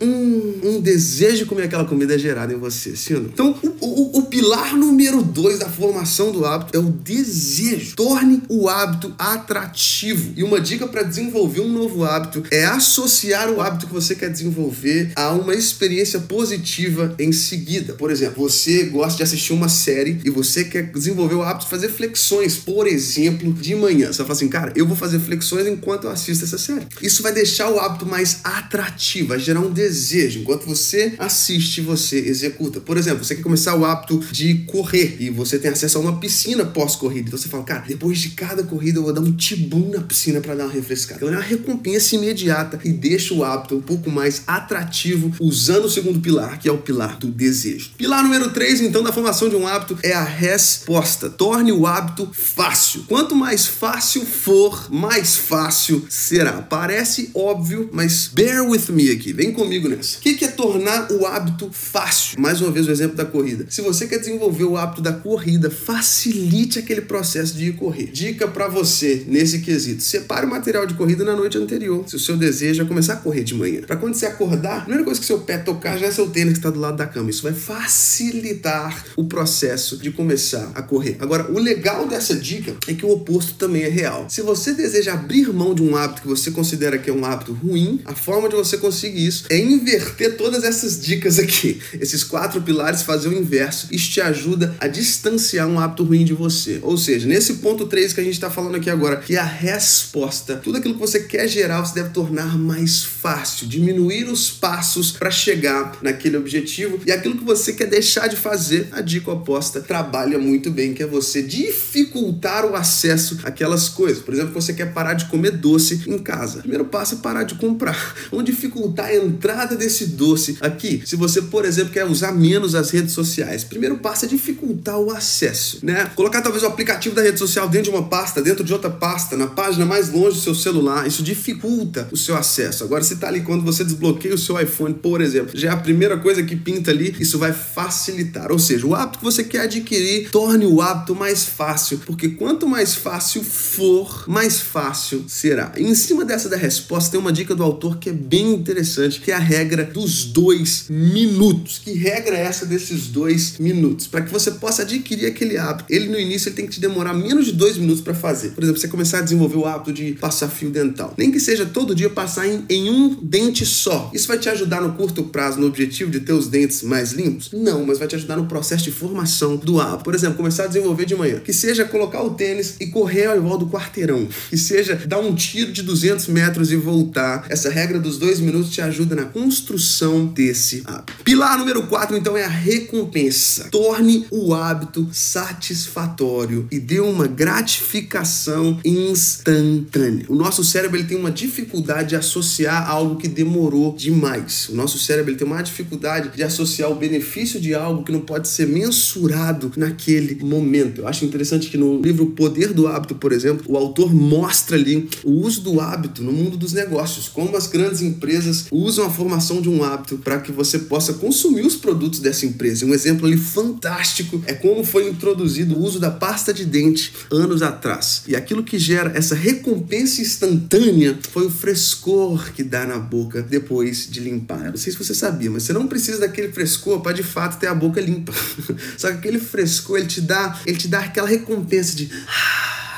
um, 0.00 0.60
um 0.62 0.80
desejo 0.80 1.38
de 1.38 1.44
comer 1.46 1.64
aquela 1.64 1.84
comida 1.84 2.14
é 2.14 2.18
gerado 2.18 2.52
em 2.52 2.56
você, 2.56 2.94
sim 2.96 3.14
ou 3.14 3.20
não? 3.20 3.28
Então, 3.28 3.58
o, 3.80 3.86
o, 3.86 4.18
o 4.18 4.22
pilar 4.26 4.76
número 4.76 5.22
dois 5.22 5.58
da 5.58 5.68
formação 5.68 6.30
do 6.30 6.44
hábito 6.44 6.76
é 6.76 6.80
o 6.80 6.90
desejo. 6.90 7.96
Torne 7.96 8.42
o 8.48 8.68
hábito 8.68 9.12
atrativo. 9.18 10.32
E 10.36 10.44
uma 10.44 10.60
dica 10.60 10.86
para 10.86 11.02
desenvolver 11.02 11.60
um 11.60 11.68
novo 11.68 12.04
hábito 12.04 12.42
é 12.50 12.64
associar 12.64 13.50
o 13.50 13.60
hábito 13.60 13.86
que 13.86 13.92
você 13.92 14.14
quer 14.14 14.30
desenvolver 14.30 15.12
a 15.16 15.32
uma 15.32 15.54
experiência 15.54 16.20
positiva 16.20 17.14
em 17.18 17.32
seguida. 17.32 17.94
Por 17.94 18.10
exemplo, 18.10 18.42
você 18.42 18.84
gosta 18.84 19.16
de 19.16 19.22
assistir 19.22 19.52
uma 19.52 19.68
série 19.68 20.20
e 20.24 20.30
você 20.30 20.64
quer 20.64 20.90
desenvolver 20.92 21.34
o 21.34 21.42
hábito 21.42 21.64
de 21.64 21.70
fazer 21.70 21.88
flexões, 21.88 22.56
por 22.56 22.86
exemplo, 22.86 23.52
de 23.52 23.74
manhã. 23.74 24.12
Você 24.12 24.18
vai 24.18 24.26
falar 24.26 24.32
assim, 24.32 24.48
cara, 24.48 24.72
eu 24.76 24.86
vou 24.86 24.96
fazer 24.96 25.18
flexões 25.18 25.66
enquanto 25.66 26.04
eu 26.04 26.10
assisto 26.10 26.44
essa 26.44 26.58
série. 26.58 26.86
Isso 27.02 27.22
vai 27.22 27.32
deixar 27.32 27.70
o 27.70 27.78
hábito 27.78 28.06
mais 28.06 28.40
atrativo, 28.44 29.28
vai 29.28 29.38
gerar 29.38 29.60
um 29.60 29.70
desejo 29.70 29.87
desejo. 29.88 30.40
Enquanto 30.40 30.66
você 30.66 31.14
assiste, 31.18 31.80
você 31.80 32.18
executa. 32.18 32.80
Por 32.80 32.96
exemplo, 32.96 33.24
você 33.24 33.34
quer 33.34 33.42
começar 33.42 33.74
o 33.74 33.84
hábito 33.84 34.18
de 34.30 34.54
correr 34.66 35.16
e 35.18 35.30
você 35.30 35.58
tem 35.58 35.70
acesso 35.70 35.98
a 35.98 36.00
uma 36.00 36.18
piscina 36.18 36.64
pós-corrida. 36.64 37.28
Então 37.28 37.38
você 37.38 37.48
fala, 37.48 37.64
cara, 37.64 37.84
depois 37.86 38.18
de 38.18 38.30
cada 38.30 38.62
corrida 38.62 38.98
eu 38.98 39.04
vou 39.04 39.12
dar 39.12 39.20
um 39.20 39.32
tibum 39.32 39.90
na 39.90 40.00
piscina 40.00 40.40
para 40.40 40.54
dar 40.54 40.64
uma 40.64 40.72
refrescada. 40.72 41.16
Então 41.16 41.28
é 41.28 41.38
uma 41.38 41.42
recompensa 41.42 42.16
imediata 42.16 42.78
e 42.84 42.92
deixa 42.92 43.34
o 43.34 43.44
hábito 43.44 43.76
um 43.76 43.80
pouco 43.80 44.10
mais 44.10 44.42
atrativo 44.46 45.32
usando 45.40 45.86
o 45.86 45.90
segundo 45.90 46.20
pilar, 46.20 46.58
que 46.58 46.68
é 46.68 46.72
o 46.72 46.78
pilar 46.78 47.18
do 47.18 47.28
desejo. 47.28 47.90
Pilar 47.96 48.22
número 48.22 48.50
3, 48.50 48.82
então, 48.82 49.02
da 49.02 49.12
formação 49.12 49.48
de 49.48 49.56
um 49.56 49.66
hábito 49.66 49.98
é 50.02 50.12
a 50.12 50.24
resposta. 50.24 51.30
Torne 51.30 51.72
o 51.72 51.86
hábito 51.86 52.28
fácil. 52.32 53.04
Quanto 53.08 53.34
mais 53.34 53.66
fácil 53.66 54.24
for, 54.24 54.88
mais 54.90 55.36
fácil 55.36 56.04
será. 56.08 56.62
Parece 56.62 57.30
óbvio, 57.34 57.88
mas 57.92 58.30
bear 58.32 58.68
with 58.68 58.86
me 58.90 59.10
aqui. 59.10 59.32
Vem 59.32 59.52
comigo 59.52 59.77
comigo 59.78 59.88
nessa. 59.88 60.18
O 60.18 60.20
que 60.20 60.44
é 60.44 60.48
tornar 60.48 61.10
o 61.12 61.26
hábito 61.26 61.70
fácil? 61.72 62.40
Mais 62.40 62.60
uma 62.60 62.70
vez 62.70 62.86
o 62.86 62.90
exemplo 62.90 63.16
da 63.16 63.24
corrida. 63.24 63.66
Se 63.68 63.80
você 63.80 64.06
quer 64.06 64.18
desenvolver 64.18 64.64
o 64.64 64.76
hábito 64.76 65.00
da 65.00 65.12
corrida, 65.12 65.70
facilite 65.70 66.78
aquele 66.78 67.02
processo 67.02 67.56
de 67.56 67.66
ir 67.66 67.76
correr. 67.76 68.06
Dica 68.06 68.48
para 68.48 68.68
você 68.68 69.24
nesse 69.26 69.60
quesito: 69.60 70.02
separe 70.02 70.46
o 70.46 70.50
material 70.50 70.86
de 70.86 70.94
corrida 70.94 71.24
na 71.24 71.34
noite 71.36 71.56
anterior. 71.56 72.04
Se 72.08 72.16
o 72.16 72.18
seu 72.18 72.36
desejo 72.36 72.82
é 72.82 72.84
começar 72.84 73.14
a 73.14 73.16
correr 73.16 73.44
de 73.44 73.54
manhã. 73.54 73.82
Para 73.82 73.96
quando 73.96 74.14
você 74.14 74.26
acordar, 74.26 74.78
a 74.78 74.80
primeira 74.80 75.04
coisa 75.04 75.20
que 75.20 75.26
seu 75.26 75.40
pé 75.40 75.58
tocar 75.58 75.98
já 75.98 76.06
é 76.06 76.10
seu 76.10 76.28
tênis 76.28 76.54
que 76.54 76.58
está 76.58 76.70
do 76.70 76.80
lado 76.80 76.96
da 76.96 77.06
cama. 77.06 77.30
Isso 77.30 77.42
vai 77.42 77.52
facilitar 77.52 79.04
o 79.16 79.24
processo 79.24 79.96
de 79.96 80.10
começar 80.10 80.70
a 80.74 80.82
correr. 80.82 81.16
Agora, 81.20 81.50
o 81.50 81.58
legal 81.58 82.06
dessa 82.06 82.34
dica 82.34 82.76
é 82.86 82.94
que 82.94 83.06
o 83.06 83.10
oposto 83.10 83.54
também 83.54 83.82
é 83.82 83.88
real. 83.88 84.26
Se 84.28 84.42
você 84.42 84.72
deseja 84.72 85.12
abrir 85.12 85.52
mão 85.52 85.74
de 85.74 85.82
um 85.82 85.96
hábito 85.96 86.22
que 86.22 86.28
você 86.28 86.50
considera 86.50 86.98
que 86.98 87.10
é 87.10 87.12
um 87.12 87.24
hábito 87.24 87.52
ruim, 87.52 88.00
a 88.04 88.14
forma 88.14 88.48
de 88.48 88.56
você 88.56 88.76
conseguir 88.76 89.26
isso 89.26 89.44
é 89.50 89.58
inverter 89.68 90.36
todas 90.36 90.64
essas 90.64 91.00
dicas 91.00 91.38
aqui. 91.38 91.80
Esses 92.00 92.24
quatro 92.24 92.60
pilares 92.62 93.02
fazer 93.02 93.28
o 93.28 93.32
inverso. 93.32 93.88
Isso 93.90 94.10
te 94.10 94.20
ajuda 94.20 94.74
a 94.80 94.86
distanciar 94.86 95.66
um 95.68 95.78
hábito 95.78 96.04
ruim 96.04 96.24
de 96.24 96.32
você. 96.32 96.78
Ou 96.82 96.96
seja, 96.96 97.26
nesse 97.26 97.54
ponto 97.54 97.86
3 97.86 98.12
que 98.12 98.20
a 98.20 98.24
gente 98.24 98.34
está 98.34 98.50
falando 98.50 98.76
aqui 98.76 98.90
agora, 98.90 99.16
que 99.16 99.36
é 99.36 99.38
a 99.38 99.44
resposta. 99.44 100.56
Tudo 100.56 100.78
aquilo 100.78 100.94
que 100.94 101.00
você 101.00 101.20
quer 101.20 101.48
gerar, 101.48 101.80
você 101.80 101.94
deve 101.94 102.10
tornar 102.10 102.58
mais 102.58 103.02
fácil, 103.04 103.66
diminuir 103.66 104.24
os 104.24 104.50
passos 104.50 105.12
para 105.12 105.30
chegar 105.30 105.98
naquele 106.02 106.36
objetivo. 106.36 107.00
E 107.06 107.12
aquilo 107.12 107.36
que 107.36 107.44
você 107.44 107.72
quer 107.72 107.86
deixar 107.86 108.28
de 108.28 108.36
fazer, 108.36 108.88
a 108.92 109.00
dica 109.00 109.30
oposta 109.30 109.80
trabalha 109.80 110.38
muito 110.38 110.70
bem, 110.70 110.94
que 110.94 111.02
é 111.02 111.06
você 111.06 111.42
dificultar 111.42 112.64
o 112.64 112.74
acesso 112.74 113.38
àquelas 113.44 113.88
coisas. 113.88 114.22
Por 114.22 114.34
exemplo, 114.34 114.52
você 114.52 114.72
quer 114.72 114.92
parar 114.92 115.14
de 115.14 115.26
comer 115.26 115.52
doce 115.52 116.02
em 116.06 116.18
casa. 116.18 116.58
O 116.58 116.62
primeiro 116.62 116.84
passo 116.86 117.16
é 117.16 117.18
parar 117.18 117.42
de 117.42 117.54
comprar. 117.54 118.14
Vamos 118.30 118.44
dificultar 118.44 119.06
a 119.06 119.14
entrada 119.14 119.57
entrada 119.58 119.76
desse 119.76 120.06
doce 120.06 120.56
aqui, 120.60 121.02
se 121.04 121.16
você, 121.16 121.42
por 121.42 121.64
exemplo, 121.64 121.92
quer 121.92 122.04
usar 122.04 122.30
menos 122.30 122.76
as 122.76 122.90
redes 122.90 123.12
sociais, 123.12 123.64
primeiro 123.64 123.98
passo 123.98 124.24
é 124.24 124.28
dificultar 124.28 124.98
o 124.98 125.10
acesso, 125.10 125.80
né? 125.82 126.08
Colocar 126.14 126.40
talvez 126.40 126.62
o 126.62 126.66
aplicativo 126.66 127.14
da 127.14 127.22
rede 127.22 127.38
social 127.38 127.68
dentro 127.68 127.90
de 127.90 127.96
uma 127.96 128.08
pasta, 128.08 128.40
dentro 128.40 128.62
de 128.62 128.72
outra 128.72 128.88
pasta, 128.88 129.36
na 129.36 129.48
página 129.48 129.84
mais 129.84 130.12
longe 130.12 130.36
do 130.36 130.42
seu 130.42 130.54
celular, 130.54 131.08
isso 131.08 131.24
dificulta 131.24 132.08
o 132.12 132.16
seu 132.16 132.36
acesso. 132.36 132.84
Agora, 132.84 133.02
se 133.02 133.16
tá 133.16 133.26
ali 133.26 133.40
quando 133.40 133.64
você 133.64 133.82
desbloqueia 133.82 134.34
o 134.34 134.38
seu 134.38 134.60
iPhone, 134.60 134.94
por 134.94 135.20
exemplo, 135.20 135.58
já 135.58 135.70
é 135.70 135.72
a 135.72 135.76
primeira 135.76 136.16
coisa 136.18 136.42
que 136.42 136.54
pinta 136.54 136.92
ali, 136.92 137.16
isso 137.18 137.38
vai 137.38 137.52
facilitar. 137.52 138.52
Ou 138.52 138.58
seja, 138.58 138.86
o 138.86 138.94
hábito 138.94 139.18
que 139.18 139.24
você 139.24 139.42
quer 139.42 139.62
adquirir, 139.62 140.30
torne 140.30 140.66
o 140.66 140.80
hábito 140.80 141.16
mais 141.16 141.44
fácil, 141.44 142.00
porque 142.06 142.28
quanto 142.28 142.68
mais 142.68 142.94
fácil 142.94 143.42
for, 143.42 144.24
mais 144.28 144.60
fácil 144.60 145.24
será. 145.26 145.72
E 145.76 145.82
em 145.82 145.94
cima 145.94 146.24
dessa 146.24 146.48
da 146.48 146.56
resposta 146.56 147.10
tem 147.10 147.18
uma 147.18 147.32
dica 147.32 147.54
do 147.54 147.64
autor 147.64 147.98
que 147.98 148.10
é 148.10 148.12
bem 148.12 148.52
interessante, 148.52 149.20
que 149.20 149.32
é 149.32 149.34
a 149.34 149.47
regra 149.48 149.82
dos 149.82 150.26
dois 150.26 150.84
minutos. 150.90 151.80
Que 151.82 151.92
regra 151.92 152.36
é 152.36 152.42
essa 152.42 152.66
desses 152.66 153.06
dois 153.06 153.58
minutos? 153.58 154.06
Para 154.06 154.20
que 154.20 154.30
você 154.30 154.50
possa 154.50 154.82
adquirir 154.82 155.26
aquele 155.26 155.56
hábito. 155.56 155.86
Ele 155.88 156.08
no 156.08 156.18
início 156.18 156.50
ele 156.50 156.56
tem 156.56 156.66
que 156.66 156.72
te 156.72 156.80
demorar 156.80 157.14
menos 157.14 157.46
de 157.46 157.52
dois 157.52 157.78
minutos 157.78 158.02
para 158.02 158.12
fazer. 158.12 158.50
Por 158.50 158.62
exemplo, 158.62 158.78
você 158.78 158.88
começar 158.88 159.18
a 159.18 159.22
desenvolver 159.22 159.56
o 159.56 159.64
hábito 159.64 159.92
de 159.92 160.12
passar 160.12 160.48
fio 160.48 160.70
dental. 160.70 161.14
Nem 161.16 161.32
que 161.32 161.40
seja 161.40 161.64
todo 161.64 161.94
dia 161.94 162.10
passar 162.10 162.46
em, 162.46 162.62
em 162.68 162.90
um 162.90 163.16
dente 163.22 163.64
só. 163.64 164.10
Isso 164.12 164.28
vai 164.28 164.38
te 164.38 164.50
ajudar 164.50 164.82
no 164.82 164.92
curto 164.92 165.22
prazo 165.24 165.58
no 165.58 165.66
objetivo 165.66 166.10
de 166.10 166.20
ter 166.20 166.34
os 166.34 166.48
dentes 166.48 166.82
mais 166.82 167.12
limpos? 167.12 167.50
Não, 167.52 167.86
mas 167.86 167.98
vai 167.98 168.06
te 168.06 168.16
ajudar 168.16 168.36
no 168.36 168.46
processo 168.46 168.84
de 168.84 168.90
formação 168.90 169.56
do 169.56 169.80
hábito. 169.80 170.04
Por 170.04 170.14
exemplo, 170.14 170.36
começar 170.36 170.64
a 170.64 170.66
desenvolver 170.66 171.06
de 171.06 171.14
manhã. 171.14 171.40
Que 171.40 171.52
seja 171.52 171.86
colocar 171.86 172.22
o 172.22 172.30
tênis 172.30 172.76
e 172.78 172.88
correr 172.88 173.26
ao 173.26 173.38
invés 173.38 173.58
do 173.58 173.66
quarteirão. 173.66 174.28
Que 174.50 174.58
seja 174.58 174.94
dar 175.06 175.20
um 175.20 175.34
tiro 175.34 175.72
de 175.72 175.82
200 175.82 176.26
metros 176.26 176.70
e 176.70 176.76
voltar. 176.76 177.46
Essa 177.48 177.70
regra 177.70 177.98
dos 177.98 178.18
dois 178.18 178.40
minutos 178.40 178.70
te 178.70 178.82
ajuda 178.82 179.14
na 179.14 179.24
construção 179.32 180.26
desse 180.26 180.82
hábito. 180.86 181.17
Pilar 181.28 181.58
número 181.58 181.82
4, 181.82 182.16
então, 182.16 182.38
é 182.38 182.44
a 182.46 182.48
recompensa. 182.48 183.68
Torne 183.70 184.24
o 184.30 184.54
hábito 184.54 185.06
satisfatório 185.12 186.66
e 186.70 186.80
dê 186.80 187.00
uma 187.00 187.26
gratificação 187.26 188.80
instantânea. 188.82 190.24
O 190.30 190.34
nosso 190.34 190.64
cérebro 190.64 190.96
ele 190.96 191.06
tem 191.06 191.18
uma 191.18 191.30
dificuldade 191.30 192.08
de 192.08 192.16
associar 192.16 192.88
algo 192.88 193.16
que 193.16 193.28
demorou 193.28 193.94
demais. 193.94 194.70
O 194.70 194.74
nosso 194.74 194.98
cérebro 194.98 195.32
ele 195.32 195.38
tem 195.38 195.46
uma 195.46 195.60
dificuldade 195.60 196.34
de 196.34 196.42
associar 196.42 196.90
o 196.90 196.94
benefício 196.94 197.60
de 197.60 197.74
algo 197.74 198.04
que 198.04 198.10
não 198.10 198.20
pode 198.20 198.48
ser 198.48 198.66
mensurado 198.66 199.70
naquele 199.76 200.42
momento. 200.42 201.02
Eu 201.02 201.08
acho 201.08 201.26
interessante 201.26 201.68
que 201.68 201.76
no 201.76 202.00
livro 202.00 202.24
Poder 202.28 202.72
do 202.72 202.86
Hábito, 202.86 203.14
por 203.14 203.32
exemplo, 203.32 203.66
o 203.68 203.76
autor 203.76 204.14
mostra 204.14 204.76
ali 204.76 205.06
o 205.22 205.32
uso 205.32 205.60
do 205.60 205.78
hábito 205.78 206.22
no 206.22 206.32
mundo 206.32 206.56
dos 206.56 206.72
negócios, 206.72 207.28
como 207.28 207.54
as 207.54 207.66
grandes 207.66 208.00
empresas 208.00 208.64
usam 208.72 209.04
a 209.04 209.10
formação 209.10 209.60
de 209.60 209.68
um 209.68 209.84
hábito 209.84 210.16
para 210.16 210.40
que 210.40 210.50
você 210.50 210.78
possa 210.78 211.17
consumir 211.18 211.66
os 211.66 211.76
produtos 211.76 212.20
dessa 212.20 212.46
empresa. 212.46 212.86
Um 212.86 212.94
exemplo 212.94 213.26
ali 213.26 213.36
fantástico 213.36 214.42
é 214.46 214.54
como 214.54 214.84
foi 214.84 215.08
introduzido 215.08 215.74
o 215.74 215.82
uso 215.82 215.98
da 215.98 216.10
pasta 216.10 216.52
de 216.52 216.64
dente 216.64 217.12
anos 217.30 217.62
atrás. 217.62 218.22
E 218.26 218.34
aquilo 218.34 218.62
que 218.62 218.78
gera 218.78 219.12
essa 219.16 219.34
recompensa 219.34 220.20
instantânea 220.20 221.18
foi 221.30 221.46
o 221.46 221.50
frescor 221.50 222.52
que 222.52 222.62
dá 222.62 222.86
na 222.86 222.98
boca 222.98 223.42
depois 223.42 224.08
de 224.10 224.20
limpar. 224.20 224.66
Eu 224.66 224.70
não 224.70 224.78
sei 224.78 224.92
se 224.92 224.98
você 224.98 225.14
sabia, 225.14 225.50
mas 225.50 225.64
você 225.64 225.72
não 225.72 225.86
precisa 225.86 226.18
daquele 226.18 226.52
frescor 226.52 227.00
para 227.00 227.12
de 227.12 227.22
fato 227.22 227.58
ter 227.58 227.66
a 227.66 227.74
boca 227.74 228.00
limpa. 228.00 228.32
Só 228.96 229.08
que 229.08 229.18
aquele 229.18 229.38
frescor 229.38 229.98
ele 229.98 230.06
te 230.06 230.20
dá, 230.20 230.58
ele 230.66 230.76
te 230.76 230.88
dá 230.88 231.00
aquela 231.00 231.28
recompensa 231.28 231.96
de 231.96 232.10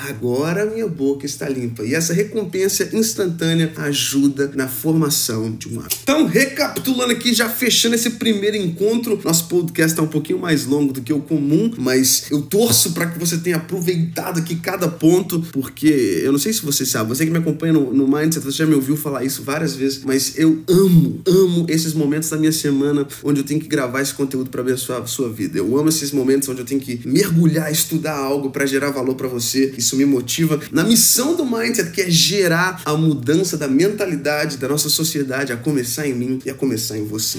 agora 0.09 0.66
minha 0.66 0.88
boca 0.88 1.26
está 1.26 1.49
limpa. 1.49 1.85
E 1.85 1.95
essa 1.95 2.12
recompensa 2.12 2.88
instantânea 2.97 3.73
ajuda 3.76 4.50
na 4.54 4.69
formação 4.69 5.52
de 5.52 5.69
um 5.69 5.80
hábito. 5.80 5.99
Então, 6.02 6.26
recapitulando 6.26 7.12
aqui, 7.12 7.35
já 7.35 7.49
fechando 7.49 7.95
esse 7.95 8.11
primeiro 8.11 8.57
encontro, 8.57 9.21
nosso 9.25 9.49
podcast 9.49 9.92
está 9.92 10.02
um 10.02 10.09
pouquinho 10.09 10.38
mais 10.38 10.64
longo 10.66 10.92
do 10.92 11.00
que 11.00 11.12
o 11.12 11.21
comum, 11.21 11.71
mas 11.78 12.30
eu 12.30 12.42
torço 12.42 12.92
para 12.92 13.07
que 13.07 13.19
você 13.19 13.38
tenha 13.38 13.57
aproveitado 13.57 14.38
aqui 14.38 14.57
cada 14.57 14.88
ponto, 14.88 15.40
porque 15.52 16.21
eu 16.23 16.33
não 16.33 16.38
sei 16.38 16.52
se 16.52 16.62
você 16.62 16.85
sabe, 16.87 17.09
você 17.09 17.25
que 17.25 17.30
me 17.30 17.38
acompanha 17.38 17.73
no, 17.73 17.92
no 17.92 18.09
Mindset, 18.09 18.45
você 18.45 18.59
já 18.59 18.66
me 18.66 18.75
ouviu 18.75 18.97
falar 18.97 19.25
isso 19.25 19.42
várias 19.42 19.75
vezes, 19.75 20.02
mas 20.04 20.38
eu 20.38 20.62
amo, 20.69 21.21
amo 21.26 21.66
esses 21.69 21.95
momentos 21.95 22.28
da 22.30 22.37
minha 22.37 22.52
semana 22.52 23.07
onde 23.23 23.40
eu 23.40 23.45
tenho 23.45 23.61
que 23.61 23.69
gravar 23.69 24.00
esse 24.00 24.14
conteúdo 24.14 24.50
para 24.50 24.61
abençoar 24.61 25.02
a 25.02 25.07
sua 25.07 25.30
vida. 25.30 25.59
Eu 25.59 25.78
amo 25.78 25.88
esses 25.88 26.12
momentos 26.12 26.49
onde 26.49 26.61
eu 26.61 26.64
tenho 26.64 26.80
que 26.80 27.00
mergulhar, 27.04 27.71
estudar 27.71 28.16
algo 28.16 28.50
para 28.50 28.66
gerar 28.66 28.90
valor 28.90 29.14
para 29.14 29.28
você. 29.28 29.73
Isso 29.76 29.89
me 29.97 30.04
motiva 30.04 30.61
na 30.70 30.85
missão 30.85 31.37
do 31.37 31.44
Mindset, 31.44 31.90
que 31.90 32.02
é 32.02 32.11
gerar 32.11 32.82
a 32.85 32.94
mudança 32.94 33.56
da 33.56 33.68
mentalidade 33.68 34.56
da 34.56 34.68
nossa 34.68 34.88
sociedade 34.88 35.52
a 35.52 35.56
começar 35.56 36.06
em 36.06 36.14
mim 36.14 36.38
e 36.44 36.50
a 36.50 36.54
começar 36.54 36.97
em 36.97 37.04
você. 37.04 37.38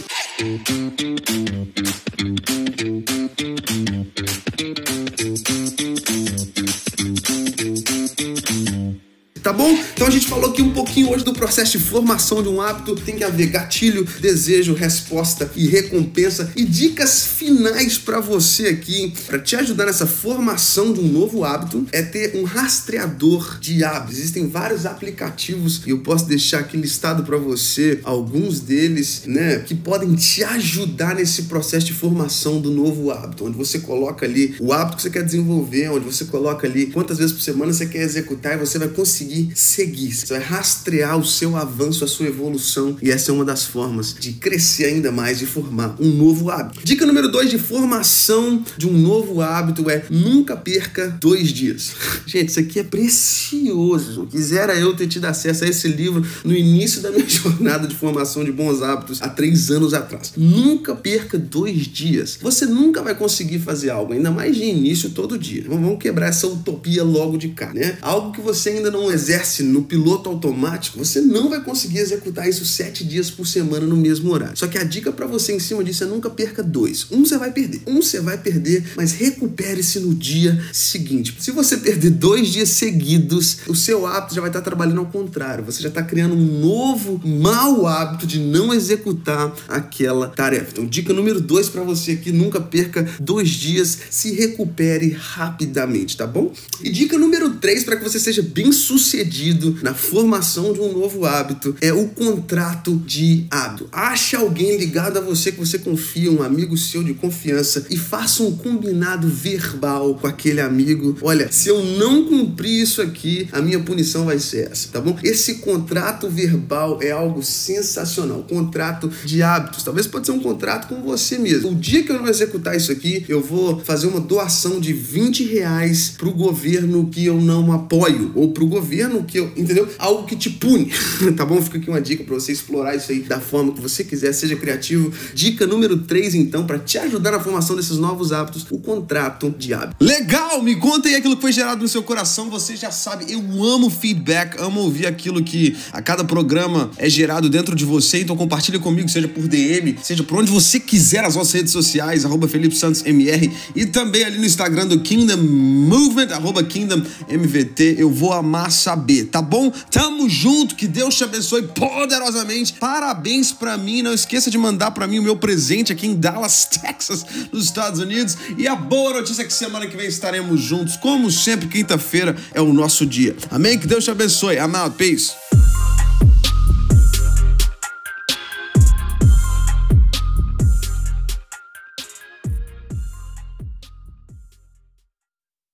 Tá 9.43 9.51
bom? 9.51 9.75
Então 9.93 10.07
a 10.07 10.11
gente 10.11 10.27
falou 10.27 10.51
aqui 10.51 10.61
um 10.61 10.71
pouquinho 10.71 11.09
hoje 11.09 11.25
do 11.25 11.33
processo 11.33 11.77
de 11.77 11.83
formação 11.83 12.43
de 12.43 12.49
um 12.49 12.61
hábito. 12.61 12.95
Tem 12.95 13.17
que 13.17 13.23
haver 13.23 13.47
gatilho, 13.47 14.07
desejo, 14.19 14.75
resposta 14.75 15.51
e 15.55 15.67
recompensa 15.67 16.51
e 16.55 16.63
dicas 16.63 17.25
finais 17.41 17.97
para 17.97 18.19
você 18.19 18.67
aqui 18.67 19.11
para 19.25 19.39
te 19.39 19.55
ajudar 19.55 19.87
nessa 19.87 20.05
formação 20.05 20.93
de 20.93 20.99
um 20.99 21.07
novo 21.07 21.43
hábito 21.43 21.87
é 21.91 22.03
ter 22.03 22.35
um 22.35 22.43
rastreador 22.43 23.57
de 23.59 23.83
hábitos. 23.83 24.19
Existem 24.19 24.47
vários 24.47 24.85
aplicativos 24.85 25.81
e 25.87 25.89
eu 25.89 26.01
posso 26.01 26.27
deixar 26.27 26.59
aqui 26.59 26.77
listado 26.77 27.23
para 27.23 27.37
você 27.37 27.99
alguns 28.03 28.59
deles, 28.59 29.23
né, 29.25 29.57
que 29.57 29.73
podem 29.73 30.13
te 30.13 30.43
ajudar 30.43 31.15
nesse 31.15 31.43
processo 31.43 31.87
de 31.87 31.93
formação 31.93 32.61
do 32.61 32.69
novo 32.69 33.09
hábito, 33.09 33.47
onde 33.47 33.57
você 33.57 33.79
coloca 33.79 34.23
ali 34.23 34.55
o 34.59 34.71
hábito 34.71 34.97
que 34.97 35.01
você 35.01 35.09
quer 35.09 35.23
desenvolver, 35.23 35.89
onde 35.89 36.05
você 36.05 36.25
coloca 36.25 36.67
ali 36.67 36.87
quantas 36.87 37.17
vezes 37.17 37.33
por 37.33 37.41
semana 37.41 37.73
você 37.73 37.87
quer 37.87 38.03
executar 38.03 38.53
e 38.53 38.59
você 38.59 38.77
vai 38.77 38.89
conseguir 38.89 39.51
seguir. 39.55 40.13
Você 40.13 40.31
vai 40.31 40.43
rastrear 40.43 41.17
o 41.17 41.25
seu 41.25 41.57
avanço, 41.57 42.03
a 42.03 42.07
sua 42.07 42.27
evolução. 42.27 42.95
E 43.01 43.09
essa 43.09 43.31
é 43.31 43.33
uma 43.33 43.45
das 43.45 43.65
formas 43.65 44.13
de 44.13 44.33
crescer 44.33 44.85
ainda 44.85 45.11
mais 45.11 45.41
e 45.41 45.47
formar 45.47 45.95
um 45.99 46.07
novo 46.07 46.51
hábito. 46.51 46.81
Dica 46.83 47.03
número 47.03 47.30
dois 47.31 47.49
de 47.49 47.57
formação 47.57 48.63
de 48.77 48.87
um 48.87 48.93
novo 48.97 49.41
hábito 49.41 49.89
é 49.89 50.03
nunca 50.09 50.55
perca 50.55 51.07
dois 51.19 51.49
dias. 51.49 51.91
Gente, 52.27 52.49
isso 52.49 52.59
aqui 52.59 52.79
é 52.79 52.83
precioso. 52.83 54.27
Quisera 54.27 54.75
eu 54.75 54.95
ter 54.95 55.07
tido 55.07 55.25
acesso 55.25 55.63
a 55.63 55.67
esse 55.67 55.87
livro 55.87 56.25
no 56.43 56.53
início 56.53 57.01
da 57.01 57.09
minha 57.09 57.27
jornada 57.29 57.87
de 57.87 57.95
formação 57.95 58.43
de 58.43 58.51
bons 58.51 58.81
hábitos 58.81 59.21
há 59.21 59.29
três 59.29 59.71
anos 59.71 59.93
atrás. 59.93 60.33
Nunca 60.35 60.93
perca 60.93 61.37
dois 61.37 61.87
dias. 61.87 62.37
Você 62.41 62.65
nunca 62.65 63.01
vai 63.01 63.15
conseguir 63.15 63.59
fazer 63.59 63.89
algo, 63.89 64.13
ainda 64.13 64.29
mais 64.29 64.55
de 64.55 64.63
início 64.63 65.09
todo 65.09 65.37
dia. 65.37 65.63
Vamos 65.67 65.97
quebrar 65.99 66.27
essa 66.27 66.47
utopia 66.47 67.03
logo 67.03 67.37
de 67.37 67.49
cá, 67.49 67.73
né? 67.73 67.97
Algo 68.01 68.31
que 68.31 68.41
você 68.41 68.69
ainda 68.69 68.91
não 68.91 69.11
exerce 69.11 69.63
no 69.63 69.83
piloto 69.83 70.29
automático, 70.29 70.97
você 70.97 71.21
não 71.21 71.49
vai 71.49 71.63
conseguir 71.63 71.99
executar 71.99 72.47
isso 72.49 72.65
sete 72.65 73.03
dias 73.03 73.31
por 73.31 73.47
semana 73.47 73.85
no 73.85 73.95
mesmo 73.95 74.31
horário. 74.31 74.57
Só 74.57 74.67
que 74.67 74.77
a 74.77 74.83
dica 74.83 75.11
para 75.11 75.27
você 75.27 75.53
em 75.53 75.59
cima 75.59 75.83
disso 75.83 76.03
é 76.03 76.07
nunca 76.07 76.29
perca 76.29 76.61
dois. 76.61 77.07
Um 77.11 77.20
você 77.25 77.37
vai 77.37 77.51
perder, 77.51 77.81
um 77.87 78.01
você 78.01 78.19
vai 78.19 78.37
perder, 78.37 78.83
mas 78.95 79.13
recupere-se 79.13 79.99
no 79.99 80.13
dia 80.13 80.59
seguinte. 80.73 81.35
Se 81.39 81.51
você 81.51 81.77
perder 81.77 82.11
dois 82.11 82.49
dias 82.49 82.69
seguidos, 82.69 83.59
o 83.67 83.75
seu 83.75 84.05
hábito 84.05 84.35
já 84.35 84.41
vai 84.41 84.49
estar 84.49 84.61
trabalhando 84.61 84.99
ao 84.99 85.05
contrário. 85.05 85.63
Você 85.65 85.81
já 85.81 85.89
está 85.89 86.03
criando 86.03 86.35
um 86.35 86.59
novo 86.59 87.21
mau 87.25 87.87
hábito 87.87 88.25
de 88.25 88.39
não 88.39 88.73
executar 88.73 89.53
aquela 89.67 90.27
tarefa. 90.27 90.71
Então, 90.71 90.85
dica 90.85 91.13
número 91.13 91.39
dois 91.39 91.69
para 91.69 91.83
você 91.83 92.13
aqui: 92.13 92.31
nunca 92.31 92.59
perca 92.59 93.07
dois 93.19 93.49
dias, 93.49 93.97
se 94.09 94.33
recupere 94.33 95.09
rapidamente, 95.11 96.17
tá 96.17 96.27
bom? 96.27 96.53
E 96.83 96.89
dica 96.89 97.17
número 97.17 97.51
três 97.55 97.83
para 97.83 97.95
que 97.95 98.03
você 98.03 98.19
seja 98.19 98.41
bem 98.41 98.71
sucedido 98.71 99.77
na 99.81 99.93
formação 99.93 100.73
de 100.73 100.79
um 100.79 100.91
novo 100.93 101.25
hábito 101.25 101.75
é 101.81 101.93
o 101.93 102.07
contrato 102.07 102.95
de 103.05 103.45
hábito. 103.49 103.87
Ache 103.91 104.35
alguém 104.35 104.77
ligado 104.77 105.17
a 105.17 105.21
você 105.21 105.51
que 105.51 105.59
você 105.59 105.79
confia, 105.79 106.31
um 106.31 106.43
amigo 106.43 106.77
seu 106.77 107.03
de 107.03 107.10
confiança 107.13 107.85
e 107.89 107.97
faça 107.97 108.43
um 108.43 108.55
combinado 108.55 109.27
verbal 109.27 110.15
com 110.15 110.27
aquele 110.27 110.61
amigo. 110.61 111.17
Olha, 111.21 111.51
se 111.51 111.69
eu 111.69 111.83
não 111.83 112.25
cumprir 112.25 112.81
isso 112.81 113.01
aqui, 113.01 113.47
a 113.51 113.61
minha 113.61 113.79
punição 113.79 114.25
vai 114.25 114.39
ser 114.39 114.71
essa, 114.71 114.89
tá 114.89 115.01
bom? 115.01 115.17
Esse 115.23 115.55
contrato 115.55 116.29
verbal 116.29 116.99
é 117.01 117.11
algo 117.11 117.43
sensacional. 117.43 118.43
Contrato 118.43 119.11
de 119.25 119.41
hábitos. 119.41 119.83
Talvez 119.83 120.07
pode 120.07 120.25
ser 120.25 120.31
um 120.31 120.39
contrato 120.39 120.87
com 120.87 121.01
você 121.01 121.37
mesmo. 121.37 121.71
O 121.71 121.75
dia 121.75 122.03
que 122.03 122.11
eu 122.11 122.19
não 122.19 122.27
executar 122.27 122.75
isso 122.75 122.91
aqui, 122.91 123.25
eu 123.27 123.41
vou 123.41 123.79
fazer 123.79 124.07
uma 124.07 124.19
doação 124.19 124.79
de 124.79 124.93
20 124.93 125.43
reais 125.45 126.13
pro 126.17 126.31
governo 126.31 127.07
que 127.07 127.25
eu 127.25 127.39
não 127.39 127.71
apoio 127.71 128.31
ou 128.35 128.51
pro 128.51 128.67
governo 128.67 128.81
governo 128.81 129.23
que 129.23 129.39
eu, 129.39 129.51
entendeu? 129.55 129.87
Algo 129.97 130.25
que 130.25 130.35
te 130.35 130.49
pune, 130.49 130.91
tá 131.37 131.45
bom? 131.45 131.61
Fica 131.61 131.77
aqui 131.77 131.89
uma 131.89 132.01
dica 132.01 132.23
para 132.23 132.33
você 132.33 132.51
explorar 132.51 132.95
isso 132.95 133.11
aí 133.11 133.21
da 133.21 133.39
forma 133.39 133.73
que 133.73 133.79
você 133.79 134.03
quiser, 134.03 134.33
seja 134.33 134.55
criativo. 134.55 135.11
Dica 135.33 135.67
número 135.67 135.97
3, 135.99 136.35
então, 136.35 136.65
para 136.65 136.79
te 136.79 136.97
ajudar 137.05 137.31
na 137.31 137.39
formação 137.39 137.75
desses 137.75 137.97
novos 137.97 138.31
hábitos, 138.31 138.65
o 138.69 138.79
contrato 138.79 139.53
de 139.57 139.73
hábito. 139.73 140.03
Legal! 140.03 140.61
Me 140.61 140.75
conta 140.75 141.07
aí 141.09 141.15
aquilo 141.15 141.35
que 141.35 141.41
foi 141.41 141.51
gerado 141.51 141.81
no 141.81 141.87
seu 141.87 142.03
coração. 142.03 142.49
Você 142.49 142.75
já 142.75 142.91
sabe, 142.91 143.31
eu 143.31 143.41
amo 143.63 143.89
feedback, 143.89 144.59
amo 144.61 144.81
ouvir 144.81 145.07
aquilo 145.07 145.43
que 145.43 145.75
a 145.91 146.01
cada 146.01 146.23
programa 146.23 146.91
é 146.97 147.09
gerado 147.09 147.49
dentro 147.49 147.75
de 147.75 147.85
você. 147.85 148.21
Então 148.21 148.35
compartilha 148.35 148.79
comigo, 148.79 149.09
seja 149.09 149.27
por 149.27 149.47
DM, 149.47 149.97
seja 150.01 150.23
por 150.23 150.39
onde 150.39 150.51
você 150.51 150.79
quiser, 150.79 151.23
as 151.23 151.35
nossas 151.35 151.53
redes 151.53 151.71
sociais, 151.71 152.25
arroba 152.25 152.47
Felipe 152.47 152.75
Santos 152.75 153.05
MR, 153.05 153.51
e 153.75 153.85
também 153.85 154.23
ali 154.23 154.37
no 154.37 154.45
Instagram 154.45 154.87
do 154.87 154.99
Kingdom 154.99 155.37
Movement, 155.37 156.33
arroba 156.33 156.63
Kingdom 156.63 157.01
MVT. 157.29 157.95
Eu 157.97 158.09
vou 158.09 158.33
amar 158.33 158.71
saber, 158.71 159.25
tá 159.25 159.41
bom? 159.41 159.71
Tamo 159.89 160.29
junto, 160.29 160.75
que 160.75 160.87
Deus 160.87 161.15
te 161.15 161.23
abençoe 161.23 161.63
poderosamente. 161.63 162.73
Parabéns 162.73 163.51
para 163.51 163.77
mim, 163.77 164.01
não 164.01 164.13
esqueça 164.13 164.49
de 164.49 164.57
mandar 164.57 164.91
para 164.91 165.07
mim 165.07 165.19
o 165.19 165.23
meu 165.23 165.35
presente 165.35 165.91
aqui 165.91 166.07
em 166.07 166.15
Dallas, 166.15 166.65
Texas, 166.65 166.90
nos 167.51 167.65
Estados 167.65 167.99
Unidos. 167.99 168.37
E 168.57 168.67
a 168.67 168.75
boa 168.75 169.13
notícia 169.13 169.43
é 169.43 169.45
que 169.45 169.53
semana 169.53 169.87
que 169.87 169.97
vem 169.97 170.07
estaremos 170.07 170.61
juntos, 170.61 170.95
como 170.97 171.29
sempre, 171.31 171.67
quinta-feira 171.67 172.35
é 172.53 172.61
o 172.61 172.73
nosso 172.73 173.05
dia. 173.05 173.35
Amém? 173.49 173.77
Que 173.77 173.87
Deus 173.87 174.03
te 174.03 174.11
abençoe. 174.11 174.57
Out. 174.57 174.95
Peace. 174.97 175.40